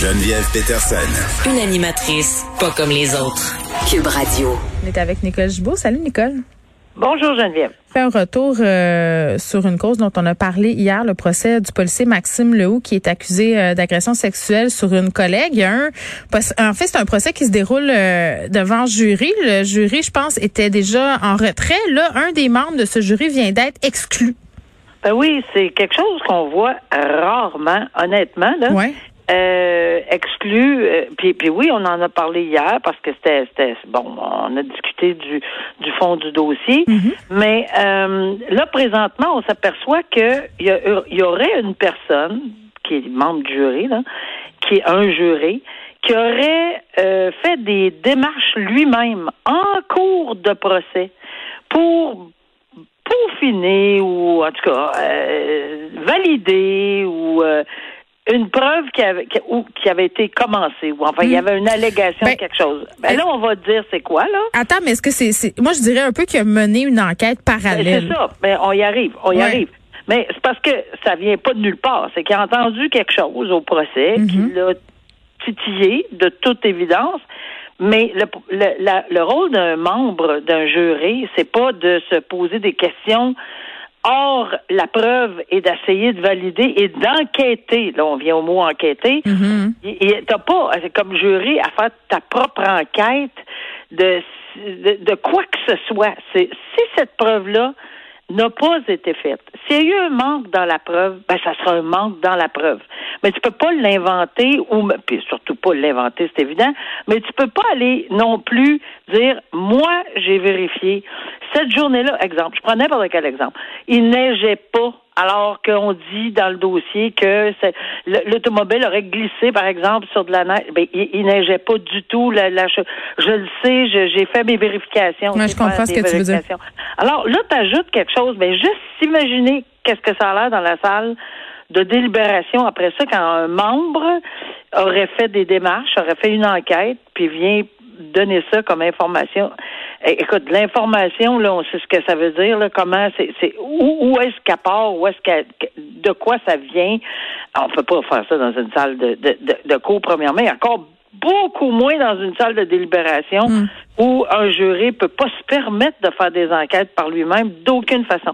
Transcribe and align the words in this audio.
Geneviève 0.00 0.44
Peterson. 0.52 1.50
Une 1.50 1.58
animatrice 1.58 2.46
pas 2.60 2.70
comme 2.70 2.90
les 2.90 3.20
autres. 3.20 3.56
Cube 3.90 4.06
Radio. 4.06 4.56
On 4.84 4.86
est 4.86 4.96
avec 4.96 5.24
Nicole 5.24 5.48
Gibault. 5.48 5.74
Salut 5.74 5.98
Nicole. 5.98 6.34
Bonjour 6.94 7.34
Geneviève. 7.34 7.72
Fait 7.92 7.98
un 7.98 8.08
retour 8.08 8.54
euh, 8.60 9.38
sur 9.38 9.66
une 9.66 9.76
cause 9.76 9.98
dont 9.98 10.12
on 10.16 10.24
a 10.24 10.36
parlé 10.36 10.70
hier, 10.70 11.02
le 11.02 11.14
procès 11.14 11.60
du 11.60 11.72
policier 11.72 12.04
Maxime 12.04 12.54
Lehoux 12.54 12.78
qui 12.78 12.94
est 12.94 13.08
accusé 13.08 13.58
euh, 13.58 13.74
d'agression 13.74 14.14
sexuelle 14.14 14.70
sur 14.70 14.94
une 14.94 15.10
collègue. 15.10 15.50
Il 15.50 15.58
y 15.58 15.64
a 15.64 15.72
un, 15.72 15.88
en 15.88 16.74
fait, 16.74 16.86
c'est 16.86 16.98
un 16.98 17.04
procès 17.04 17.32
qui 17.32 17.46
se 17.46 17.50
déroule 17.50 17.90
euh, 17.90 18.46
devant 18.46 18.86
jury. 18.86 19.32
Le 19.44 19.64
jury, 19.64 20.02
je 20.04 20.12
pense, 20.12 20.38
était 20.38 20.70
déjà 20.70 21.18
en 21.24 21.32
retrait. 21.32 21.74
Là, 21.90 22.10
un 22.14 22.30
des 22.30 22.48
membres 22.48 22.76
de 22.76 22.84
ce 22.84 23.00
jury 23.00 23.30
vient 23.30 23.50
d'être 23.50 23.84
exclu. 23.84 24.36
Ben 25.02 25.12
oui, 25.12 25.44
c'est 25.52 25.70
quelque 25.70 25.96
chose 25.96 26.22
qu'on 26.28 26.50
voit 26.50 26.76
rarement, 26.92 27.84
honnêtement. 27.96 28.54
Là. 28.60 28.70
Ouais. 28.70 28.94
Euh, 29.30 30.00
exclu, 30.10 30.86
euh, 30.86 31.04
puis, 31.18 31.34
puis 31.34 31.50
oui, 31.50 31.68
on 31.70 31.84
en 31.84 32.00
a 32.00 32.08
parlé 32.08 32.44
hier 32.44 32.78
parce 32.82 32.96
que 33.02 33.10
c'était, 33.12 33.46
c'était 33.50 33.76
bon, 33.86 34.16
on 34.18 34.56
a 34.56 34.62
discuté 34.62 35.12
du, 35.12 35.42
du 35.80 35.92
fond 36.00 36.16
du 36.16 36.32
dossier, 36.32 36.86
mais 37.30 37.66
euh, 37.78 38.36
là 38.48 38.64
présentement, 38.66 39.36
on 39.36 39.42
s'aperçoit 39.42 40.02
que 40.04 40.44
il 40.58 40.66
y, 40.66 41.16
y 41.16 41.22
aurait 41.22 41.60
une 41.60 41.74
personne 41.74 42.40
qui 42.84 42.96
est 42.96 43.08
membre 43.08 43.42
du 43.42 43.52
jury, 43.52 43.86
là, 43.88 44.00
qui 44.62 44.76
est 44.76 44.88
un 44.88 45.10
juré, 45.10 45.60
qui 46.02 46.12
aurait 46.14 46.82
euh, 46.98 47.30
fait 47.42 47.62
des 47.62 47.90
démarches 47.90 48.54
lui-même 48.56 49.30
en 49.44 49.82
cours 49.88 50.36
de 50.36 50.52
procès 50.54 51.10
pour 51.68 52.30
peaufiner 53.04 54.00
ou 54.00 54.42
en 54.44 54.50
tout 54.52 54.70
cas 54.70 54.92
euh, 55.00 55.88
valider 56.06 57.04
ou 57.06 57.42
euh, 57.42 57.64
une 58.32 58.50
preuve 58.50 58.84
qui 58.92 59.02
avait, 59.02 59.26
qui, 59.26 59.38
ou, 59.48 59.64
qui 59.82 59.88
avait 59.88 60.06
été 60.06 60.28
commencée 60.28 60.92
ou 60.92 60.98
enfin 61.04 61.22
il 61.24 61.30
y 61.30 61.36
avait 61.36 61.56
une 61.58 61.68
allégation 61.68 62.26
Ben, 62.26 62.36
quelque 62.36 62.56
chose. 62.56 62.86
Ben 63.00 63.16
là 63.16 63.24
on 63.26 63.38
va 63.38 63.54
dire 63.54 63.84
c'est 63.90 64.00
quoi 64.00 64.24
là? 64.24 64.38
Attends, 64.52 64.76
mais 64.84 64.92
est-ce 64.92 65.02
que 65.02 65.10
c'est, 65.10 65.58
moi 65.60 65.72
je 65.72 65.80
dirais 65.80 66.00
un 66.02 66.12
peu 66.12 66.24
qu'il 66.24 66.40
a 66.40 66.44
mené 66.44 66.82
une 66.82 67.00
enquête 67.00 67.38
Ben, 67.46 67.58
parallèle. 67.60 68.06
C'est 68.08 68.14
ça. 68.14 68.28
Mais 68.42 68.56
on 68.62 68.72
y 68.72 68.82
arrive. 68.82 69.12
On 69.24 69.32
y 69.32 69.36
Ouais. 69.36 69.42
arrive. 69.42 69.68
Mais 70.08 70.26
c'est 70.30 70.40
parce 70.40 70.58
que 70.60 70.70
ça 71.04 71.16
vient 71.16 71.36
pas 71.36 71.52
de 71.54 71.58
nulle 71.60 71.76
part. 71.76 72.08
C'est 72.14 72.24
qu'il 72.24 72.34
a 72.36 72.42
entendu 72.42 72.88
quelque 72.90 73.12
chose 73.12 73.50
au 73.50 73.60
procès 73.60 74.14
Mhm. 74.18 74.26
qui 74.26 74.38
l'a 74.54 74.72
titillé, 75.44 76.06
de 76.12 76.28
toute 76.28 76.64
évidence. 76.64 77.20
Mais 77.80 78.12
le, 78.14 78.24
le, 78.50 78.82
la- 78.84 79.04
le 79.10 79.22
rôle 79.22 79.50
d'un 79.52 79.76
membre 79.76 80.40
d'un 80.40 80.66
jury, 80.66 81.28
c'est 81.36 81.50
pas 81.50 81.72
de 81.72 82.02
se 82.10 82.16
poser 82.20 82.58
des 82.58 82.72
questions 82.72 83.34
hors 84.04 84.54
la 84.70 84.86
preuve 84.86 85.42
et 85.50 85.60
d'essayer 85.60 86.12
de 86.12 86.20
valider 86.20 86.74
et 86.76 86.88
d'enquêter. 86.88 87.92
Là, 87.96 88.04
on 88.04 88.16
vient 88.16 88.36
au 88.36 88.42
mot 88.42 88.60
enquêter. 88.60 89.22
Et 89.84 90.06
et 90.08 90.24
t'as 90.26 90.38
pas, 90.38 90.70
euh, 90.76 90.88
comme 90.94 91.16
jury, 91.16 91.58
à 91.60 91.70
faire 91.70 91.90
ta 92.08 92.20
propre 92.20 92.62
enquête 92.62 93.30
de, 93.90 94.20
de, 94.56 95.04
de 95.04 95.14
quoi 95.16 95.42
que 95.44 95.58
ce 95.68 95.76
soit. 95.88 96.14
C'est, 96.32 96.48
si 96.48 96.84
cette 96.96 97.16
preuve-là 97.16 97.74
n'a 98.30 98.50
pas 98.50 98.78
été 98.88 99.14
faite, 99.14 99.40
s'il 99.66 99.88
y 99.88 99.92
a 99.92 99.96
eu 99.96 100.06
un 100.06 100.10
manque 100.10 100.50
dans 100.50 100.64
la 100.64 100.78
preuve, 100.78 101.20
ben 101.28 101.38
ça 101.42 101.54
sera 101.54 101.76
un 101.76 101.82
manque 101.82 102.20
dans 102.20 102.36
la 102.36 102.48
preuve. 102.48 102.80
Mais 103.22 103.32
tu 103.32 103.40
peux 103.40 103.50
pas 103.50 103.72
l'inventer 103.72 104.60
ou 104.70 104.88
puis 105.06 105.22
surtout 105.28 105.54
pas 105.54 105.74
l'inventer, 105.74 106.30
c'est 106.36 106.42
évident, 106.42 106.72
mais 107.06 107.20
tu 107.20 107.32
peux 107.32 107.48
pas 107.48 107.62
aller 107.72 108.06
non 108.10 108.38
plus 108.38 108.80
dire 109.12 109.40
moi 109.52 110.02
j'ai 110.16 110.38
vérifié 110.38 111.04
cette 111.54 111.74
journée-là, 111.74 112.18
exemple, 112.22 112.56
je 112.56 112.62
prends 112.62 112.76
n'importe 112.76 113.08
quel 113.10 113.24
exemple. 113.24 113.58
Il 113.86 114.10
neigeait 114.10 114.60
pas 114.72 114.92
alors 115.20 115.60
qu'on 115.64 115.94
dit 116.12 116.30
dans 116.32 116.48
le 116.48 116.56
dossier 116.56 117.10
que 117.12 117.52
l'automobile 118.26 118.84
aurait 118.86 119.02
glissé, 119.02 119.52
par 119.52 119.66
exemple, 119.66 120.06
sur 120.12 120.24
de 120.24 120.32
la 120.32 120.44
neige. 120.44 120.66
Ben, 120.74 120.86
il, 120.94 121.10
il 121.12 121.24
neigeait 121.26 121.58
pas 121.58 121.78
du 121.78 122.02
tout. 122.04 122.30
La, 122.30 122.50
la- 122.50 122.68
je, 122.68 122.80
je 123.18 123.30
le 123.30 123.48
sais, 123.62 124.08
j'ai 124.08 124.26
fait 124.26 124.44
mes 124.44 124.56
vérifications. 124.56 125.32
Ouais, 125.32 125.48
je 125.48 125.56
comprends 125.56 125.86
ce 125.86 125.92
que 125.92 126.08
tu 126.08 126.16
veux 126.16 126.22
dire. 126.22 126.40
Alors 126.98 127.26
là, 127.26 127.38
tu 127.50 127.56
ajoutes 127.56 127.90
quelque 127.90 128.12
chose, 128.16 128.36
mais 128.38 128.52
juste 128.54 128.80
s'imaginer 129.00 129.64
qu'est-ce 129.84 130.00
que 130.00 130.16
ça 130.20 130.30
a 130.30 130.34
l'air 130.34 130.50
dans 130.50 130.60
la 130.60 130.76
salle 130.82 131.16
de 131.70 131.82
délibération 131.82 132.64
après 132.66 132.92
ça, 132.98 133.04
quand 133.10 133.18
un 133.20 133.48
membre 133.48 134.20
aurait 134.76 135.08
fait 135.18 135.28
des 135.28 135.44
démarches, 135.44 135.90
aurait 135.98 136.16
fait 136.22 136.30
une 136.32 136.46
enquête, 136.46 136.98
puis 137.14 137.28
vient 137.28 137.62
donner 138.00 138.42
ça 138.52 138.62
comme 138.62 138.80
information. 138.82 139.50
Eh, 140.04 140.22
Écoute, 140.22 140.50
l'information, 140.50 141.38
là, 141.38 141.52
on 141.54 141.62
sait 141.64 141.78
ce 141.78 141.86
que 141.86 142.02
ça 142.06 142.14
veut 142.14 142.30
dire, 142.32 142.58
là, 142.58 142.70
comment 142.70 143.08
c'est, 143.16 143.32
c'est 143.40 143.54
où, 143.60 143.98
où 144.12 144.20
est-ce 144.20 144.36
qu'elle 144.44 144.56
part, 144.58 144.94
où 144.94 145.06
est-ce 145.06 145.20
qu'elle, 145.22 145.46
de 145.76 146.12
quoi 146.12 146.36
ça 146.46 146.56
vient. 146.56 146.98
On 147.60 147.68
peut 147.68 147.82
pas 147.82 148.02
faire 148.02 148.24
ça 148.28 148.38
dans 148.38 148.52
une 148.52 148.70
salle 148.72 148.96
de, 148.98 149.14
de, 149.14 149.36
de, 149.40 149.56
de 149.64 149.76
cours, 149.76 150.00
premièrement, 150.00 150.40
et 150.40 150.50
encore 150.50 150.86
beaucoup 151.20 151.70
moins 151.70 151.96
dans 151.98 152.20
une 152.22 152.36
salle 152.36 152.54
de 152.54 152.64
délibération 152.64 153.46
où 153.98 154.24
un 154.30 154.50
jury 154.50 154.92
peut 154.92 155.08
pas 155.08 155.26
se 155.26 155.44
permettre 155.46 155.96
de 156.02 156.10
faire 156.12 156.30
des 156.30 156.50
enquêtes 156.52 156.94
par 156.94 157.08
lui-même 157.08 157.50
d'aucune 157.64 158.04
façon. 158.04 158.32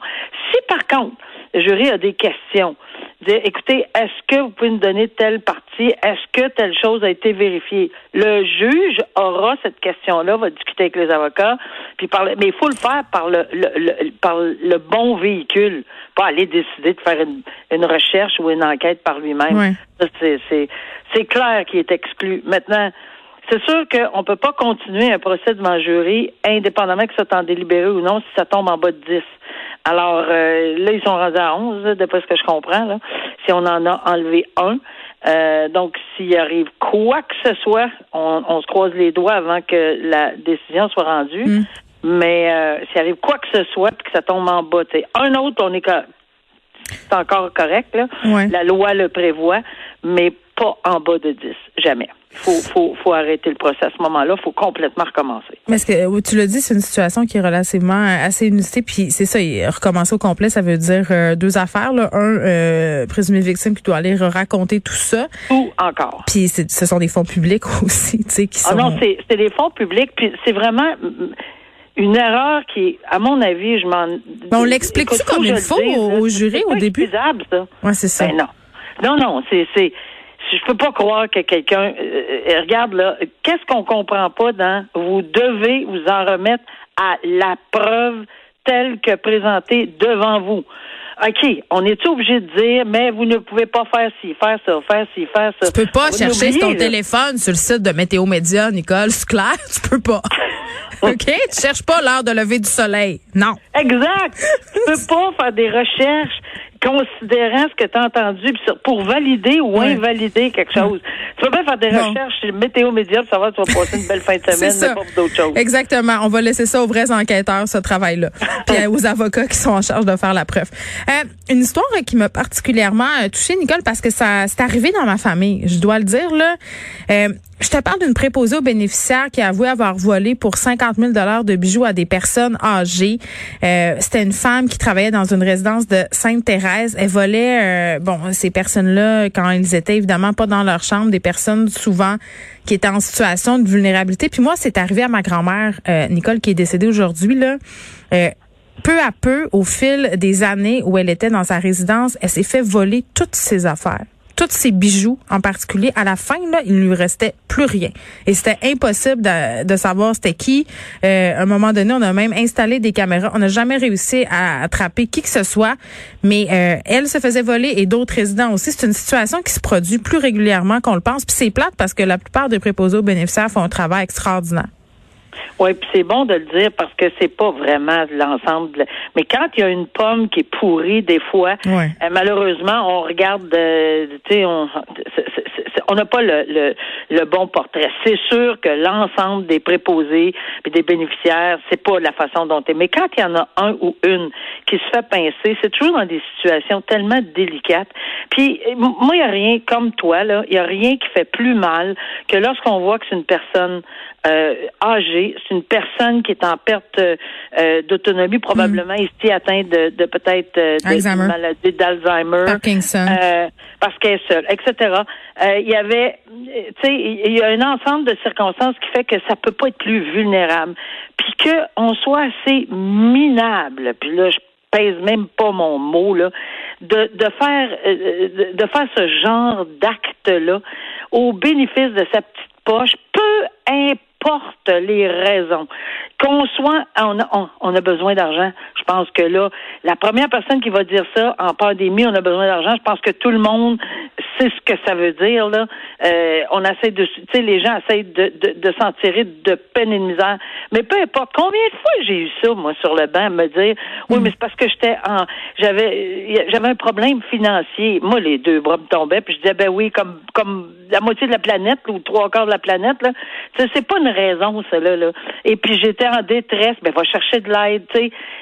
Si 0.52 0.58
par 0.68 0.86
contre, 0.86 1.16
le 1.54 1.60
jury 1.60 1.88
a 1.88 1.96
des 1.98 2.12
questions, 2.12 2.76
dire 3.24 3.40
écoutez, 3.44 3.84
est-ce 3.94 4.26
que 4.36 4.40
vous 4.42 4.50
pouvez 4.50 4.70
nous 4.70 4.78
donner 4.78 5.08
telle 5.08 5.40
partie, 5.40 5.88
est-ce 6.02 6.20
que 6.32 6.48
telle 6.48 6.74
chose 6.80 7.02
a 7.04 7.10
été 7.10 7.32
vérifiée? 7.32 7.90
Le 8.12 8.44
juge 8.44 8.98
aura 9.16 9.56
cette 9.62 9.80
question-là, 9.80 10.36
va 10.36 10.50
discuter 10.50 10.84
avec 10.84 10.96
les 10.96 11.10
avocats, 11.10 11.56
puis 11.96 12.06
parler, 12.08 12.34
mais 12.38 12.46
il 12.46 12.52
faut 12.52 12.68
le 12.68 12.76
faire 12.76 13.02
par 13.12 13.28
le, 13.28 13.46
le, 13.52 13.68
le- 13.76 14.10
par 14.20 14.36
le 14.38 14.76
bon 14.78 15.16
véhicule, 15.16 15.84
pas 16.16 16.26
aller 16.26 16.46
décider 16.46 16.94
de 16.94 17.00
faire 17.00 17.20
une, 17.20 17.42
une 17.70 17.84
recherche 17.84 18.38
ou 18.38 18.50
une 18.50 18.62
enquête 18.64 19.02
par 19.02 19.18
lui-même. 19.18 19.56
C'est, 20.20 20.38
c'est, 20.48 20.68
c'est 21.14 21.24
clair 21.24 21.64
qu'il 21.66 21.80
est 21.80 21.90
exclu. 21.92 22.42
Maintenant, 22.46 22.90
c'est 23.50 23.62
sûr 23.64 23.84
qu'on 23.90 24.18
ne 24.20 24.24
peut 24.24 24.36
pas 24.36 24.52
continuer 24.52 25.12
un 25.12 25.18
procès 25.18 25.54
devant 25.54 25.74
le 25.74 25.80
jury, 25.82 26.32
indépendamment 26.46 27.06
que 27.06 27.14
ça 27.14 27.24
soit 27.28 27.38
en 27.38 27.42
délibéré 27.42 27.86
ou 27.88 28.00
non, 28.00 28.20
si 28.20 28.26
ça 28.36 28.44
tombe 28.46 28.70
en 28.70 28.78
bas 28.78 28.90
de 28.92 28.98
10. 29.06 29.22
Alors, 29.84 30.24
euh, 30.28 30.78
là, 30.78 30.92
ils 30.92 31.02
sont 31.04 31.14
rendus 31.14 31.38
à 31.38 31.56
11, 31.56 31.84
là, 31.84 31.94
d'après 31.94 32.20
ce 32.22 32.26
que 32.26 32.36
je 32.36 32.44
comprends, 32.44 32.84
là, 32.86 32.98
si 33.44 33.52
on 33.52 33.58
en 33.58 33.84
a 33.86 34.02
enlevé 34.06 34.46
un. 34.56 34.78
Euh, 35.26 35.68
donc, 35.68 35.96
s'il 36.16 36.36
arrive 36.36 36.68
quoi 36.80 37.22
que 37.22 37.34
ce 37.44 37.54
soit, 37.62 37.90
on, 38.12 38.42
on 38.48 38.60
se 38.62 38.66
croise 38.66 38.92
les 38.94 39.12
doigts 39.12 39.34
avant 39.34 39.60
que 39.60 39.98
la 40.02 40.32
décision 40.36 40.88
soit 40.88 41.04
rendue. 41.04 41.44
Mm. 41.44 41.64
Mais 42.02 42.52
euh, 42.52 42.84
s'il 42.86 43.00
arrive 43.00 43.16
quoi 43.16 43.38
que 43.38 43.48
ce 43.52 43.64
soit, 43.72 43.90
puis 43.90 44.04
que 44.04 44.10
ça 44.12 44.22
tombe 44.22 44.48
en 44.48 44.62
bas, 44.62 44.84
tu 44.84 44.98
sais, 44.98 45.06
un 45.14 45.34
autre, 45.34 45.62
on 45.64 45.72
est 45.72 45.82
c'est 46.86 47.14
encore 47.14 47.52
correct, 47.52 47.94
là. 47.94 48.06
Ouais. 48.24 48.48
La 48.48 48.62
loi 48.62 48.94
le 48.94 49.08
prévoit, 49.08 49.60
mais 50.02 50.32
pas 50.56 50.76
en 50.84 51.00
bas 51.00 51.18
de 51.18 51.32
10. 51.32 51.54
Jamais. 51.78 52.08
Faut, 52.34 52.60
faut, 52.72 52.94
faut 53.02 53.12
arrêter 53.12 53.50
le 53.50 53.56
procès 53.56 53.84
à 53.86 53.90
ce 53.96 54.02
moment-là. 54.02 54.34
faut 54.42 54.52
complètement 54.52 55.04
recommencer. 55.04 55.58
Mais 55.68 55.76
est-ce 55.76 55.86
que 55.86 55.92
euh, 55.92 56.20
tu 56.20 56.36
l'as 56.36 56.46
dit, 56.46 56.60
c'est 56.60 56.74
une 56.74 56.80
situation 56.80 57.24
qui 57.26 57.38
est 57.38 57.40
relativement 57.40 57.94
euh, 57.94 58.26
assez 58.26 58.48
inusitée. 58.48 58.82
Puis 58.82 59.10
c'est 59.10 59.24
ça, 59.24 59.38
recommencer 59.70 60.14
au 60.14 60.18
complet, 60.18 60.48
ça 60.50 60.60
veut 60.60 60.76
dire 60.76 61.06
euh, 61.10 61.34
deux 61.36 61.56
affaires. 61.58 61.92
Là. 61.92 62.10
Un, 62.12 62.18
euh, 62.38 63.06
présumé 63.06 63.40
victime 63.40 63.74
qui 63.74 63.82
doit 63.82 63.96
aller 63.96 64.14
raconter 64.16 64.80
tout 64.80 64.92
ça. 64.92 65.28
Tout 65.48 65.70
encore. 65.78 66.24
Puis 66.26 66.48
c'est- 66.48 66.70
ce 66.70 66.86
sont 66.86 66.98
des 66.98 67.08
fonds 67.08 67.24
publics 67.24 67.64
aussi, 67.82 68.18
tu 68.24 68.30
sais, 68.30 68.46
qui 68.46 68.60
Ah 68.66 68.70
sont. 68.70 68.76
non, 68.76 68.96
c'est 69.00 69.18
c'est 69.30 69.36
des 69.36 69.50
fonds 69.50 69.70
publics, 69.70 70.10
puis 70.16 70.32
c'est 70.44 70.52
vraiment 70.52 70.94
mm, 71.02 71.32
une 71.96 72.16
erreur 72.16 72.62
qui, 72.74 72.98
à 73.08 73.18
mon 73.20 73.40
avis, 73.40 73.78
je 73.80 73.86
m'en. 73.86 74.06
Mais 74.08 74.56
on 74.56 74.64
l'explique-tu 74.64 75.22
comme 75.24 75.44
il 75.44 75.56
faut 75.56 75.78
le 75.78 76.18
au- 76.20 76.28
c'est 76.28 76.36
jury 76.38 76.62
au 76.66 76.74
début? 76.74 77.02
excusable, 77.04 77.44
ça. 77.50 77.66
Ouais, 77.82 77.94
c'est 77.94 78.08
ça. 78.08 78.26
Ben 78.26 78.36
non. 78.36 78.46
Non, 79.02 79.16
non, 79.16 79.42
c'est, 79.50 79.66
c'est, 79.76 79.92
je 80.52 80.66
peux 80.66 80.76
pas 80.76 80.92
croire 80.92 81.28
que 81.30 81.40
quelqu'un, 81.40 81.92
euh, 81.98 82.22
euh, 82.50 82.60
regarde 82.60 82.92
là, 82.94 83.16
qu'est-ce 83.42 83.64
qu'on 83.66 83.84
comprend 83.84 84.30
pas 84.30 84.52
dans, 84.52 84.84
vous 84.94 85.22
devez 85.22 85.84
vous 85.84 86.04
en 86.08 86.24
remettre 86.24 86.64
à 87.00 87.16
la 87.24 87.56
preuve 87.70 88.24
telle 88.64 89.00
que 89.00 89.14
présentée 89.16 89.86
devant 89.98 90.40
vous? 90.40 90.64
OK, 91.26 91.62
on 91.70 91.84
est 91.84 92.04
obligé 92.08 92.40
de 92.40 92.60
dire, 92.60 92.84
mais 92.86 93.10
vous 93.12 93.24
ne 93.24 93.38
pouvez 93.38 93.66
pas 93.66 93.84
faire 93.94 94.10
ci, 94.20 94.34
faire 94.34 94.58
ça, 94.66 94.80
faire 94.90 95.06
ci, 95.14 95.26
faire 95.34 95.52
ça. 95.60 95.70
Tu 95.70 95.84
peux 95.84 95.90
pas 95.92 96.10
Vous 96.10 96.18
chercher 96.18 96.52
sur 96.52 96.60
ton 96.60 96.70
là. 96.70 96.76
téléphone 96.76 97.38
sur 97.38 97.52
le 97.52 97.56
site 97.56 97.82
de 97.82 97.92
Météo 97.92 98.26
Média, 98.26 98.70
Nicole. 98.70 99.10
C'est 99.10 99.28
clair, 99.28 99.54
tu 99.72 99.88
peux 99.88 100.00
pas. 100.00 100.22
OK? 101.02 101.24
Tu 101.24 101.60
cherches 101.60 101.84
pas 101.84 102.02
l'heure 102.02 102.24
de 102.24 102.32
lever 102.32 102.58
du 102.58 102.68
soleil. 102.68 103.20
Non. 103.34 103.54
Exact. 103.78 104.34
tu 104.74 104.80
peux 104.86 105.06
pas 105.06 105.30
faire 105.38 105.52
des 105.52 105.68
recherches 105.70 106.40
considérant 106.84 107.66
ce 107.70 107.84
que 107.84 107.90
tu 107.90 107.98
as 107.98 108.04
entendu 108.04 108.52
pour 108.84 109.04
valider 109.04 109.60
ou 109.60 109.80
invalider 109.80 110.50
quelque 110.50 110.72
chose. 110.72 111.00
Tu 111.36 111.44
peux 111.44 111.50
pas 111.50 111.64
faire 111.64 111.78
des 111.78 111.88
recherches 111.88 112.34
sur 112.40 112.52
météo 112.52 112.92
média 112.92 113.20
pour 113.22 113.30
savoir 113.30 113.50
si 113.50 113.62
tu 113.62 113.72
vas 113.72 113.80
passer 113.80 114.00
une 114.00 114.06
belle 114.06 114.20
fin 114.20 114.36
de 114.36 114.50
semaine, 114.50 114.94
pas 114.94 115.00
d'autres 115.16 115.34
choses. 115.34 115.52
Exactement. 115.56 116.18
On 116.22 116.28
va 116.28 116.42
laisser 116.42 116.66
ça 116.66 116.82
aux 116.82 116.86
vrais 116.86 117.10
enquêteurs, 117.10 117.66
ce 117.66 117.78
travail-là. 117.78 118.30
Puis 118.66 118.86
aux 118.86 119.06
avocats 119.06 119.46
qui 119.46 119.56
sont 119.56 119.70
en 119.70 119.82
charge 119.82 120.04
de 120.04 120.16
faire 120.16 120.34
la 120.34 120.44
preuve. 120.44 120.70
Euh, 121.08 121.24
une 121.50 121.60
histoire 121.60 121.86
qui 122.06 122.16
m'a 122.16 122.28
particulièrement 122.28 123.04
touchée, 123.32 123.56
Nicole, 123.56 123.82
parce 123.84 124.00
que 124.00 124.10
ça 124.10 124.46
c'est 124.46 124.60
arrivé 124.60 124.92
dans 124.92 125.06
ma 125.06 125.16
famille. 125.16 125.66
Je 125.66 125.78
dois 125.78 125.98
le 125.98 126.04
dire, 126.04 126.30
là. 126.34 126.56
Euh, 127.10 127.28
je 127.64 127.70
te 127.70 127.80
parle 127.80 127.98
d'une 127.98 128.12
préposée 128.12 128.58
aux 128.58 128.62
bénéficiaires 128.62 129.30
qui 129.32 129.40
a 129.40 129.48
avoué 129.48 129.68
avoir 129.68 129.96
volé 129.96 130.34
pour 130.34 130.58
50 130.58 130.96
000 130.98 131.12
dollars 131.12 131.44
de 131.44 131.56
bijoux 131.56 131.84
à 131.84 131.94
des 131.94 132.04
personnes 132.04 132.58
âgées. 132.62 133.18
Euh, 133.62 133.96
C'était 134.00 134.22
une 134.22 134.32
femme 134.34 134.68
qui 134.68 134.76
travaillait 134.76 135.10
dans 135.10 135.24
une 135.24 135.42
résidence 135.42 135.86
de 135.86 136.04
Sainte-Thérèse. 136.10 136.94
Elle 136.98 137.08
volait, 137.08 137.96
euh, 137.96 137.98
bon, 138.00 138.18
ces 138.32 138.50
personnes-là, 138.50 139.30
quand 139.30 139.50
ils 139.50 139.74
étaient 139.74 139.96
évidemment 139.96 140.34
pas 140.34 140.46
dans 140.46 140.62
leur 140.62 140.82
chambre, 140.82 141.10
des 141.10 141.20
personnes 141.20 141.68
souvent 141.68 142.16
qui 142.66 142.74
étaient 142.74 142.88
en 142.88 143.00
situation 143.00 143.58
de 143.58 143.66
vulnérabilité. 143.66 144.28
Puis 144.28 144.42
moi, 144.42 144.54
c'est 144.56 144.76
arrivé 144.76 145.02
à 145.02 145.08
ma 145.08 145.22
grand-mère, 145.22 145.80
euh, 145.88 146.06
Nicole, 146.08 146.40
qui 146.40 146.50
est 146.50 146.54
décédée 146.54 146.86
aujourd'hui, 146.86 147.34
là. 147.34 147.56
Euh, 148.12 148.28
peu 148.82 149.00
à 149.00 149.10
peu, 149.18 149.48
au 149.52 149.64
fil 149.64 150.10
des 150.18 150.42
années 150.42 150.82
où 150.84 150.98
elle 150.98 151.08
était 151.08 151.30
dans 151.30 151.44
sa 151.44 151.58
résidence, 151.58 152.18
elle 152.20 152.28
s'est 152.28 152.42
fait 152.42 152.60
voler 152.60 153.06
toutes 153.14 153.34
ses 153.34 153.64
affaires 153.64 154.04
tous 154.36 154.50
ses 154.50 154.70
bijoux 154.70 155.18
en 155.30 155.40
particulier, 155.40 155.92
à 155.94 156.04
la 156.04 156.16
fin, 156.16 156.38
là, 156.50 156.60
il 156.64 156.80
lui 156.80 156.94
restait 156.94 157.34
plus 157.48 157.64
rien. 157.64 157.90
Et 158.26 158.34
c'était 158.34 158.58
impossible 158.62 159.22
de, 159.22 159.76
savoir 159.76 160.14
c'était 160.14 160.34
qui. 160.34 160.66
Euh, 161.04 161.38
à 161.38 161.42
un 161.42 161.46
moment 161.46 161.72
donné, 161.72 161.92
on 161.92 162.02
a 162.02 162.12
même 162.12 162.32
installé 162.32 162.80
des 162.80 162.92
caméras. 162.92 163.30
On 163.34 163.38
n'a 163.38 163.48
jamais 163.48 163.76
réussi 163.76 164.24
à 164.30 164.62
attraper 164.62 165.06
qui 165.06 165.22
que 165.22 165.28
ce 165.28 165.42
soit, 165.42 165.76
mais 166.22 166.46
euh, 166.50 166.76
elle 166.84 167.08
se 167.08 167.18
faisait 167.18 167.42
voler 167.42 167.74
et 167.76 167.86
d'autres 167.86 168.14
résidents 168.14 168.52
aussi. 168.52 168.72
C'est 168.72 168.86
une 168.86 168.92
situation 168.92 169.42
qui 169.42 169.52
se 169.52 169.60
produit 169.60 169.98
plus 169.98 170.18
régulièrement 170.18 170.80
qu'on 170.80 170.94
le 170.94 171.00
pense. 171.00 171.24
Puis 171.24 171.36
c'est 171.36 171.50
plate 171.50 171.74
parce 171.76 171.94
que 171.94 172.02
la 172.02 172.18
plupart 172.18 172.48
des 172.48 172.58
préposés 172.58 172.98
aux 172.98 173.02
bénéficiaires 173.02 173.50
font 173.50 173.62
un 173.62 173.68
travail 173.68 174.04
extraordinaire. 174.04 174.68
Oui, 175.58 175.74
puis 175.74 175.88
c'est 175.92 176.02
bon 176.02 176.24
de 176.24 176.34
le 176.34 176.46
dire 176.58 176.70
parce 176.76 176.92
que 176.94 177.06
c'est 177.20 177.34
pas 177.34 177.50
vraiment 177.50 178.04
l'ensemble. 178.12 178.86
Mais 179.16 179.24
quand 179.24 179.46
il 179.56 179.60
y 179.60 179.62
a 179.62 179.68
une 179.68 179.86
pomme 179.86 180.28
qui 180.28 180.40
est 180.40 180.50
pourrie, 180.58 181.02
des 181.02 181.20
fois, 181.30 181.56
euh, 181.66 181.88
malheureusement, 182.10 182.98
on 182.98 183.02
regarde, 183.02 183.52
euh, 183.54 184.06
tu 184.24 184.34
sais, 184.34 184.44
on, 184.44 184.68
on 185.88 185.94
n'a 185.94 186.04
pas 186.04 186.22
le, 186.22 186.44
le, 186.48 186.74
le, 187.10 187.24
bon 187.24 187.46
portrait. 187.46 187.90
C'est 188.04 188.18
sûr 188.30 188.60
que 188.60 188.68
l'ensemble 188.68 189.46
des 189.46 189.60
préposés 189.60 190.34
et 190.64 190.70
des 190.70 190.82
bénéficiaires, 190.82 191.58
c'est 191.70 191.82
pas 191.82 191.98
la 192.00 192.12
façon 192.12 192.46
dont 192.46 192.62
est. 192.66 192.74
Mais 192.74 192.88
quand 192.88 193.06
il 193.16 193.20
y 193.20 193.24
en 193.24 193.34
a 193.34 193.48
un 193.56 193.72
ou 193.80 193.96
une 194.04 194.30
qui 194.66 194.76
se 194.76 194.84
fait 194.94 195.08
pincer, 195.08 195.56
c'est 195.62 195.70
toujours 195.70 195.96
dans 195.98 196.06
des 196.06 196.22
situations 196.36 196.80
tellement 196.82 197.20
délicates. 197.34 197.90
Puis 198.30 198.60
moi, 198.76 199.14
il 199.14 199.18
n'y 199.18 199.22
a 199.22 199.28
rien 199.30 199.58
comme 199.66 199.92
toi 199.92 200.24
là, 200.24 200.44
il 200.48 200.54
y 200.54 200.58
a 200.58 200.64
rien 200.64 200.96
qui 200.96 201.08
fait 201.14 201.30
plus 201.30 201.54
mal 201.54 201.94
que 202.28 202.36
lorsqu'on 202.36 202.80
voit 202.80 202.98
que 202.98 203.06
c'est 203.08 203.16
une 203.16 203.24
personne 203.24 203.82
euh, 204.26 204.54
âgée, 204.82 205.34
c'est 205.42 205.54
une 205.54 205.62
personne 205.62 206.22
qui 206.22 206.32
est 206.32 206.44
en 206.44 206.56
perte 206.56 206.98
euh, 206.98 207.82
d'autonomie, 207.82 208.38
probablement 208.38 208.94
mm. 208.94 209.02
ici 209.02 209.30
atteinte 209.30 209.68
de, 209.68 209.90
de 209.90 210.06
peut-être 210.06 210.56
euh, 210.56 210.78
de 210.78 211.28
maladie 211.28 211.72
d'Alzheimer, 211.72 212.44
Parkinson, 212.46 213.06
euh, 213.06 213.48
parce 213.80 213.96
qu'elle 213.98 214.14
est 214.14 214.32
seule, 214.32 214.46
etc. 214.48 215.02
Il 215.58 215.68
y 215.68 215.74
avait, 215.74 216.18
tu 216.26 216.72
sais, 216.82 216.94
il 216.94 217.36
y 217.36 217.42
a 217.42 217.48
un 217.48 217.60
ensemble 217.74 218.06
de 218.06 218.16
circonstances 218.22 218.76
qui 218.80 218.88
fait 218.94 219.04
que 219.04 219.16
ça 219.28 219.36
peut 219.36 219.52
pas 219.52 219.68
être 219.68 219.78
plus 219.78 220.00
vulnérable, 220.12 220.74
puis 221.18 221.32
que 221.38 221.56
on 221.76 221.94
soit 221.94 222.22
assez 222.22 222.66
minable. 222.70 223.92
Puis 224.00 224.16
là, 224.16 224.30
je 224.30 224.38
pèse 224.70 224.98
même 225.02 225.26
pas 225.26 225.52
mon 225.52 225.78
mot 225.78 226.14
là, 226.14 226.30
de, 226.80 227.10
de 227.14 227.28
faire 227.38 227.68
de, 227.84 228.56
de 228.56 228.66
faire 228.66 228.88
ce 228.96 229.08
genre 229.22 229.66
d'acte 229.80 230.28
là 230.28 230.60
au 231.12 231.32
bénéfice 231.32 231.92
de 231.92 232.06
sa 232.12 232.22
petite 232.22 232.54
poche, 232.64 232.96
peu 233.12 233.44
importe 233.66 234.00
les 234.68 235.08
raisons. 235.08 235.66
Qu'on 236.22 236.46
soit, 236.46 236.84
on 237.00 237.74
a, 237.74 237.80
besoin 237.80 238.14
d'argent. 238.14 238.52
Je 238.78 238.84
pense 238.84 239.10
que 239.10 239.22
là, 239.22 239.50
la 239.82 239.96
première 239.96 240.28
personne 240.28 240.60
qui 240.60 240.70
va 240.70 240.84
dire 240.84 241.04
ça 241.14 241.34
en 241.38 241.54
pandémie, 241.54 242.06
on 242.06 242.14
a 242.14 242.20
besoin 242.20 242.46
d'argent. 242.46 242.74
Je 242.76 242.82
pense 242.82 243.00
que 243.00 243.10
tout 243.10 243.30
le 243.30 243.38
monde 243.38 243.78
sait 244.38 244.48
ce 244.48 244.72
que 244.72 244.78
ça 244.86 244.94
veut 244.94 245.12
dire 245.12 245.48
là. 245.48 245.66
Euh, 246.04 246.42
on 246.52 246.62
essaie 246.62 246.92
de, 246.92 247.04
tu 247.04 247.22
sais, 247.32 247.42
les 247.42 247.60
gens 247.60 247.78
essayent 247.78 248.04
de, 248.04 248.32
de, 248.40 248.60
de 248.60 248.74
s'en 248.80 248.92
tirer 248.92 249.24
de 249.24 249.54
peine 249.54 249.92
et 249.92 249.98
de 249.98 250.04
misère. 250.04 250.38
Mais 250.72 250.82
peu 250.82 251.00
importe. 251.00 251.32
Combien 251.34 251.66
de 251.66 251.76
fois 251.76 251.92
j'ai 252.06 252.20
eu 252.22 252.30
ça 252.42 252.54
moi 252.54 252.72
sur 252.80 252.94
le 252.94 253.06
banc, 253.06 253.30
me 253.30 253.46
dire, 253.48 253.74
oui, 254.08 254.18
mais 254.20 254.30
c'est 254.30 254.38
parce 254.38 254.54
que 254.54 254.68
j'étais 254.68 254.96
en, 255.08 255.24
j'avais, 255.58 256.46
j'avais 256.50 256.68
un 256.68 256.74
problème 256.74 257.20
financier. 257.30 258.00
Moi, 258.02 258.20
les 258.20 258.38
deux 258.38 258.60
bras 258.60 258.76
me 258.76 258.86
tombaient, 258.86 259.20
puis 259.20 259.34
je 259.34 259.40
disais, 259.40 259.54
ben 259.54 259.68
oui, 259.68 259.90
comme, 259.90 260.20
comme 260.32 260.72
la 260.90 261.00
moitié 261.00 261.26
de 261.26 261.32
la 261.32 261.38
planète 261.38 261.80
ou 261.88 261.98
trois 261.98 262.30
quarts 262.30 262.46
de 262.46 262.50
la 262.50 262.58
planète 262.58 263.02
là. 263.02 263.10
C'est 263.56 263.86
pas 263.86 263.98
une 263.98 264.08
raison, 264.14 264.62
ça, 264.70 264.78
là. 264.78 265.12
Et 265.44 265.56
puis 265.56 265.78
j'étais 265.78 266.06
en 266.06 266.22
détresse, 266.22 266.76
ben 266.82 266.92
va 266.94 267.04
chercher 267.04 267.40
de 267.40 267.50
l'aide. 267.50 267.86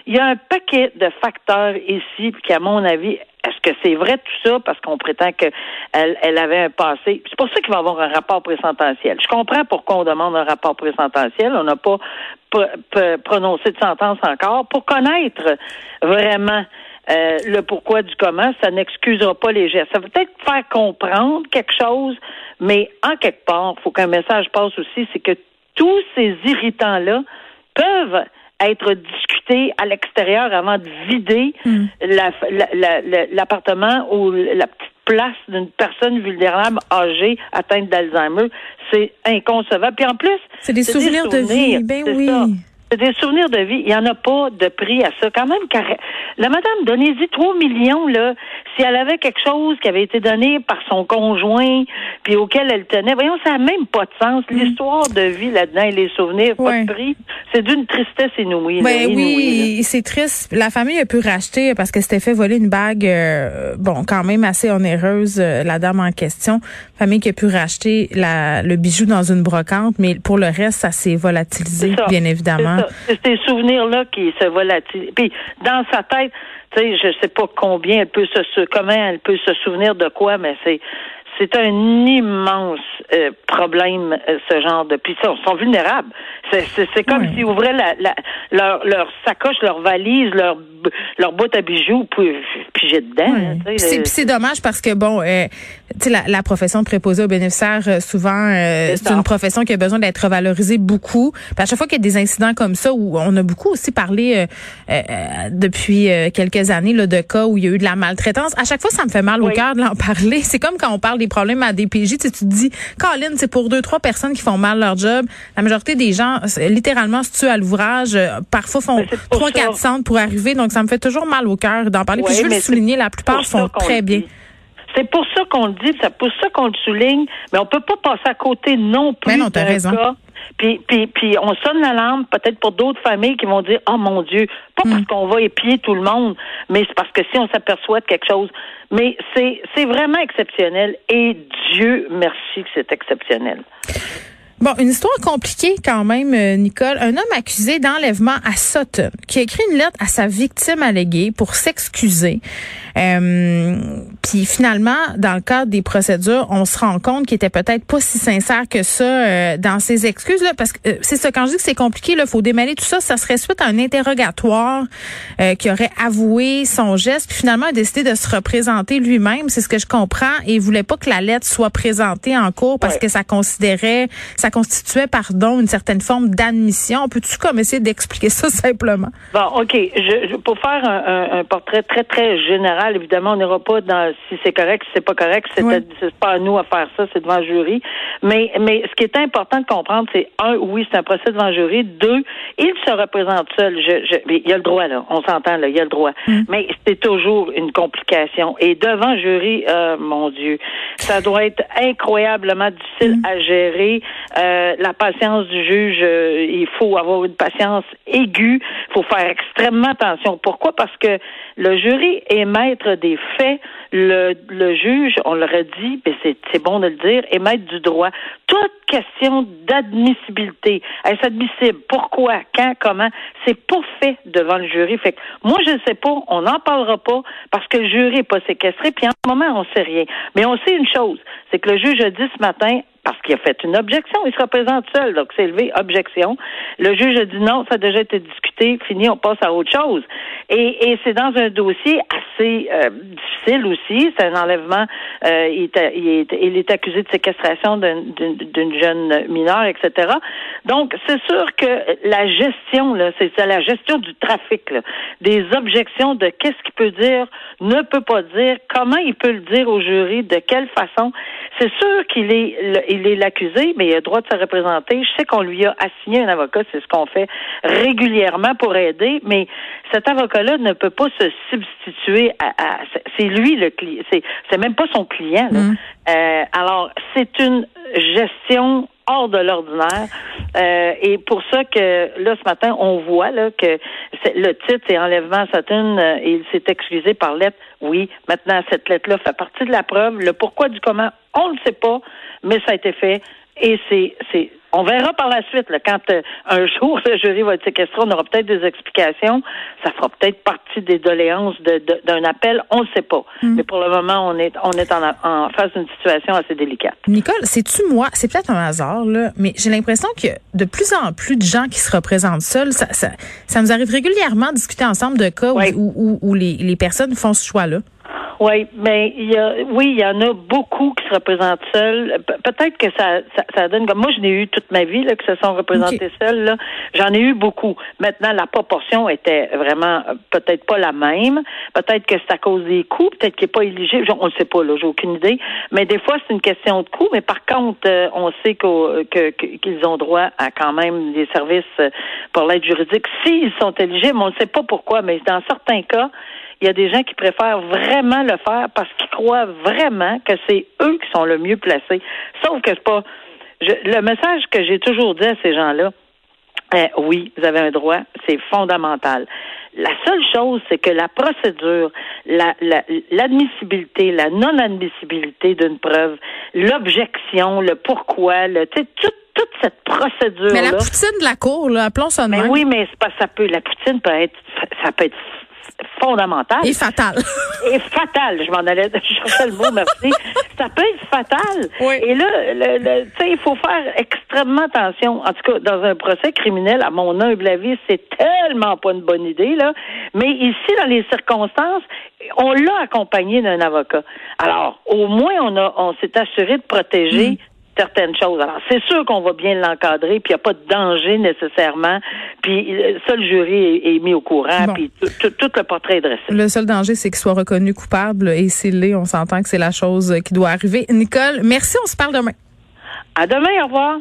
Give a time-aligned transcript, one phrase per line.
[0.06, 3.94] Il y a un paquet de facteurs ici, puis qu'à mon avis, est-ce que c'est
[3.96, 4.60] vrai tout ça?
[4.60, 5.52] Parce qu'on prétend qu'elle
[5.92, 7.22] elle avait un passé?
[7.28, 9.18] C'est pour ça qu'il va y avoir un rapport présententiel.
[9.20, 11.52] Je comprends pourquoi on demande un rapport présententiel.
[11.54, 11.98] On n'a pas
[13.24, 15.56] prononcé de sentence encore pour connaître
[16.02, 16.64] vraiment
[17.10, 18.52] euh, le pourquoi du comment.
[18.62, 19.90] Ça n'excusera pas les gestes.
[19.92, 22.16] Ça va peut-être faire comprendre quelque chose,
[22.60, 25.32] mais en quelque part, il faut qu'un message passe aussi, c'est que
[25.74, 27.22] tous ces irritants-là
[27.74, 28.24] peuvent
[28.60, 31.86] être discutés à l'extérieur avant de vider hmm.
[33.32, 38.50] l'appartement ou la petite place d'une personne vulnérable âgée atteinte d'Alzheimer.
[38.92, 39.96] C'est inconcevable.
[39.96, 41.82] Puis en plus, c'est des, souvenirs de vie.
[41.82, 42.56] Ben oui
[42.96, 43.80] des souvenirs de vie.
[43.80, 45.30] Il n'y en a pas de prix à ça.
[45.34, 45.84] Quand même, car
[46.38, 48.34] la madame, donnez-y 3 millions, là,
[48.76, 51.84] si elle avait quelque chose qui avait été donné par son conjoint,
[52.22, 53.14] puis auquel elle tenait.
[53.14, 54.44] Voyons, ça n'a même pas de sens.
[54.50, 54.56] Mm.
[54.56, 57.16] L'histoire de vie là-dedans et les souvenirs, pas de prix.
[57.52, 58.82] C'est d'une tristesse inouïe.
[58.82, 60.52] Ben oui, c'est triste.
[60.52, 64.24] La famille a pu racheter parce que c'était fait voler une bague, euh, bon, quand
[64.24, 66.60] même assez onéreuse, euh, la dame en question.
[67.02, 70.78] Famille qui a pu racheter la, le bijou dans une brocante, mais pour le reste,
[70.82, 72.76] ça s'est volatilisé, bien évidemment.
[73.08, 75.10] C'est ces souvenirs-là qui se volatilisent.
[75.16, 75.32] Puis
[75.64, 76.30] dans sa tête,
[76.70, 80.08] tu sais, je sais pas combien elle peut se, comment elle peut se souvenir de
[80.10, 80.80] quoi, mais c'est
[81.38, 82.80] c'est un immense
[83.12, 84.96] euh, problème, euh, ce genre de.
[84.96, 86.08] Puis ils sont vulnérables.
[86.50, 88.14] C'est comme s'ils ouvraient la, la,
[88.50, 90.58] leur, leur sacoche, leur valise, leur,
[91.18, 92.36] leur boîte à bijoux, puis
[92.74, 93.32] piger dedans.
[93.66, 93.78] Ouais.
[93.78, 95.46] C'est dommage parce que, bon, euh,
[95.94, 99.72] tu sais, la, la, profession de préposé aux bénéficiaires, euh, souvent, c'est une profession qui
[99.72, 101.32] a besoin d'être valorisée beaucoup.
[101.32, 103.70] Puis à chaque fois qu'il y a des incidents comme ça, où on a beaucoup
[103.70, 104.46] aussi parlé
[105.50, 108.64] depuis quelques années là, de cas où il y a eu de la maltraitance, à
[108.64, 110.42] chaque fois, ça me fait mal au cœur de l'en parler.
[110.42, 113.68] C'est comme quand on parle des problèmes à DPJ, tu, te dis, Colin, c'est pour
[113.68, 115.26] deux, trois personnes qui font mal leur job.
[115.56, 118.14] La majorité des gens, littéralement, se tuent à l'ouvrage.
[118.14, 120.54] Euh, parfois, font ben, trois, quatre centres pour arriver.
[120.54, 122.22] Donc, ça me fait toujours mal au cœur d'en parler.
[122.22, 124.22] Puis, je veux le souligner, la plupart font très bien.
[124.94, 127.80] C'est pour ça qu'on le dit, c'est pour ça qu'on le souligne, mais on peut
[127.80, 129.32] pas passer à côté non plus.
[129.32, 129.90] Ben non, as raison.
[130.58, 134.22] Puis, puis, puis on sonne l'alarme peut-être pour d'autres familles qui vont dire oh mon
[134.22, 134.46] Dieu,
[134.76, 135.06] pas parce mm.
[135.06, 136.36] qu'on va épier tout le monde,
[136.68, 138.48] mais c'est parce que si on s'aperçoit de quelque chose.
[138.90, 141.36] Mais c'est vraiment exceptionnel et
[141.72, 143.62] Dieu merci que c'est exceptionnel.
[144.62, 146.96] Bon, une histoire compliquée quand même, euh, Nicole.
[147.00, 151.32] Un homme accusé d'enlèvement à Sutton qui a écrit une lettre à sa victime alléguée
[151.32, 152.40] pour s'excuser.
[152.98, 153.76] Euh,
[154.20, 158.00] puis finalement, dans le cadre des procédures, on se rend compte qu'il était peut-être pas
[158.00, 161.46] si sincère que ça euh, dans ses excuses là, parce que euh, c'est ça quand
[161.46, 163.00] je dis que c'est compliqué, il faut démêler tout ça.
[163.00, 164.84] Ça serait suite à un interrogatoire
[165.58, 169.48] qui aurait avoué son geste, puis finalement a décidé de se représenter lui-même.
[169.48, 172.52] C'est ce que je comprends et il voulait pas que la lettre soit présentée en
[172.52, 177.08] cours parce que ça considérait, ça constituait, pardon, une certaine forme d'admission.
[177.08, 179.08] Peux-tu comme essayer d'expliquer ça simplement?
[179.32, 179.72] Bon, OK.
[179.74, 184.38] Je, pour faire un, un, portrait très, très général, évidemment, on n'ira pas dans si
[184.44, 185.48] c'est correct, si c'est pas correct.
[185.56, 187.82] C'est pas à nous à faire ça, c'est devant le jury.
[188.22, 191.48] Mais, mais ce qui est important de comprendre, c'est un, oui, c'est un procès devant
[191.48, 191.84] le jury.
[191.84, 192.22] Deux,
[192.58, 193.76] il se représente seul.
[193.76, 195.04] Je, je, il y a le droit, là.
[195.10, 195.68] On s'entend, là.
[195.68, 196.12] Il y a le droit.
[196.26, 196.42] Mm.
[196.48, 198.56] Mais c'est toujours une complication.
[198.60, 200.58] Et devant le jury, euh, mon Dieu,
[200.98, 203.26] ça doit être incroyablement difficile mm.
[203.26, 204.02] à gérer.
[204.38, 204.41] Euh,
[204.78, 208.60] la patience du juge, euh, il faut avoir une patience aiguë.
[208.62, 210.38] Il faut faire extrêmement attention.
[210.42, 210.74] Pourquoi?
[210.74, 211.18] Parce que
[211.56, 213.60] le jury est maître des faits.
[213.92, 217.80] Le, le juge, on l'aurait dit, mais c'est bon de le dire, est maître du
[217.80, 218.08] droit.
[218.46, 220.82] Toute question d'admissibilité.
[221.04, 221.80] Est-ce admissible?
[221.88, 222.40] Pourquoi?
[222.54, 222.72] Quand?
[222.80, 223.08] Comment?
[223.46, 224.96] C'est pas fait devant le jury.
[224.98, 226.14] Fait moi, je ne sais pas.
[226.28, 228.92] On n'en parlera pas parce que le jury n'est pas séquestré.
[228.92, 230.04] Puis en ce moment, on sait rien.
[230.34, 231.18] Mais on sait une chose,
[231.50, 234.20] c'est que le juge a dit ce matin, parce qu'il a fait une objection.
[234.26, 236.36] Il se représente seul, donc c'est élevé objection.
[236.78, 239.70] Le juge a dit non, ça a déjà été discuté, fini, on passe à autre
[239.70, 240.02] chose.
[240.48, 244.12] Et, et c'est dans un dossier assez euh, difficile aussi.
[244.16, 244.86] C'est un enlèvement.
[245.24, 250.08] Euh, il, est, il, est, il, est, accusé de séquestration d'une jeune mineure, etc.
[250.64, 254.80] Donc, c'est sûr que la gestion, c'est la gestion du trafic, là,
[255.20, 257.26] des objections de qu'est-ce qu'il peut dire,
[257.60, 261.12] ne peut pas dire, comment il peut le dire au jury, de quelle façon.
[261.58, 265.02] C'est sûr qu'il est il est l'accusé, mais il a le droit de se représenter.
[265.02, 267.28] Je sais qu'on lui a assigné un avocat, c'est ce qu'on fait
[267.64, 269.46] régulièrement pour aider, mais
[269.92, 272.78] cet avocat-là ne peut pas se substituer à,
[273.18, 275.48] c'est lui le client, c'est c'est même pas son client.
[275.50, 275.74] Mm.
[276.08, 280.08] Euh, alors c'est une gestion hors de l'ordinaire.
[280.56, 283.78] Euh, et pour ça que là ce matin on voit là que
[284.34, 287.56] le titre c'est enlèvement Saturne euh, et il s'est excusé par lettre.
[287.80, 290.18] Oui, maintenant cette lettre-là fait partie de la preuve.
[290.18, 292.00] Le pourquoi du comment, on ne sait pas
[292.42, 293.22] mais ça a été fait
[293.60, 297.42] et c'est c'est on verra par la suite, là, quand euh, un jour le jury
[297.42, 299.42] va être séquestré, on aura peut-être des explications.
[299.84, 303.24] Ça fera peut-être partie des doléances d'un appel, on ne sait pas.
[303.42, 303.54] Mm.
[303.56, 306.96] Mais pour le moment, on est, on est en, en face d'une situation assez délicate.
[307.06, 311.12] Nicole, c'est-tu moi, c'est peut-être un hasard, là, mais j'ai l'impression que de plus en
[311.12, 313.10] plus de gens qui se représentent seuls, ça, ça,
[313.46, 317.14] ça nous arrive régulièrement de discuter ensemble de cas où, où, où les, les personnes
[317.14, 317.78] font ce choix-là.
[318.42, 322.18] Oui, mais il y a, oui, il y en a beaucoup qui se représentent seuls.
[322.42, 323.20] Peut-être que ça,
[323.54, 326.10] ça, donne comme moi, je n'ai eu toute ma vie là, que se sont représentés
[326.20, 326.42] seuls.
[326.42, 326.56] Là.
[326.94, 327.76] J'en ai eu beaucoup.
[328.00, 331.42] Maintenant, la proportion était vraiment euh, peut-être pas la même.
[331.72, 333.10] Peut-être que c'est à cause des coûts.
[333.10, 334.06] Peut-être qu'il n'est pas éligible.
[334.18, 334.64] On ne sait pas.
[334.64, 335.38] Là, j'ai aucune idée.
[335.70, 337.06] Mais des fois, c'est une question de coût.
[337.12, 341.90] Mais par contre, euh, on sait qu'ils ont droit à quand même des services euh,
[342.32, 344.18] pour l'aide juridique s'ils sont éligibles.
[344.18, 346.10] On ne sait pas pourquoi, mais dans certains cas,
[346.62, 350.34] il y a des gens qui préfèrent vraiment le faire parce qu'ils croient vraiment que
[350.48, 352.00] c'est eux qui sont le mieux placés.
[352.44, 353.02] Sauf que c'est pas.
[353.60, 355.90] le message que j'ai toujours dit à ces gens-là,
[356.74, 359.26] eh, oui, vous avez un droit, c'est fondamental.
[359.76, 361.90] La seule chose, c'est que la procédure,
[362.26, 366.16] l'admissibilité, la, non-admissibilité d'une preuve,
[366.54, 368.88] l'objection, le pourquoi, le, toute,
[369.34, 370.52] toute cette procédure.
[370.52, 373.26] Mais la poutine de la cour, là, appelons ça de mais Oui, mais pas ça
[373.26, 373.46] peut.
[373.46, 374.38] La poutine peut être,
[374.84, 375.16] ça peut être
[376.00, 376.60] fondamentale.
[376.64, 377.16] Et fatale.
[377.70, 378.44] Et fatale.
[378.44, 380.10] Je m'en allais chercher le mot, merci.
[380.58, 381.68] ça peut être fatal.
[381.80, 381.94] Oui.
[382.02, 385.22] Et là, tu sais, il faut faire extrêmement attention.
[385.22, 389.02] En tout cas, dans un procès criminel, à mon humble avis, c'est tellement pas une
[389.02, 389.72] bonne idée, là.
[390.14, 391.82] Mais ici, dans les circonstances,
[392.36, 394.02] on l'a accompagné d'un avocat.
[394.38, 397.36] Alors, au moins, on a, on s'est assuré de protéger mm
[397.76, 398.40] certaines choses.
[398.40, 402.00] Alors, c'est sûr qu'on va bien l'encadrer, puis il n'y a pas de danger nécessairement.
[402.42, 406.22] Puis euh, ça, le jury est, mis au courant, puis tout, le portrait est dressé.
[406.28, 409.58] Le seul danger, c'est qu'il soit reconnu coupable, et s'il l'est, on s'entend que c'est
[409.58, 410.86] la chose qui doit arriver.
[410.90, 412.32] Nicole, merci, on se parle demain.
[413.14, 413.98] À demain, au revoir.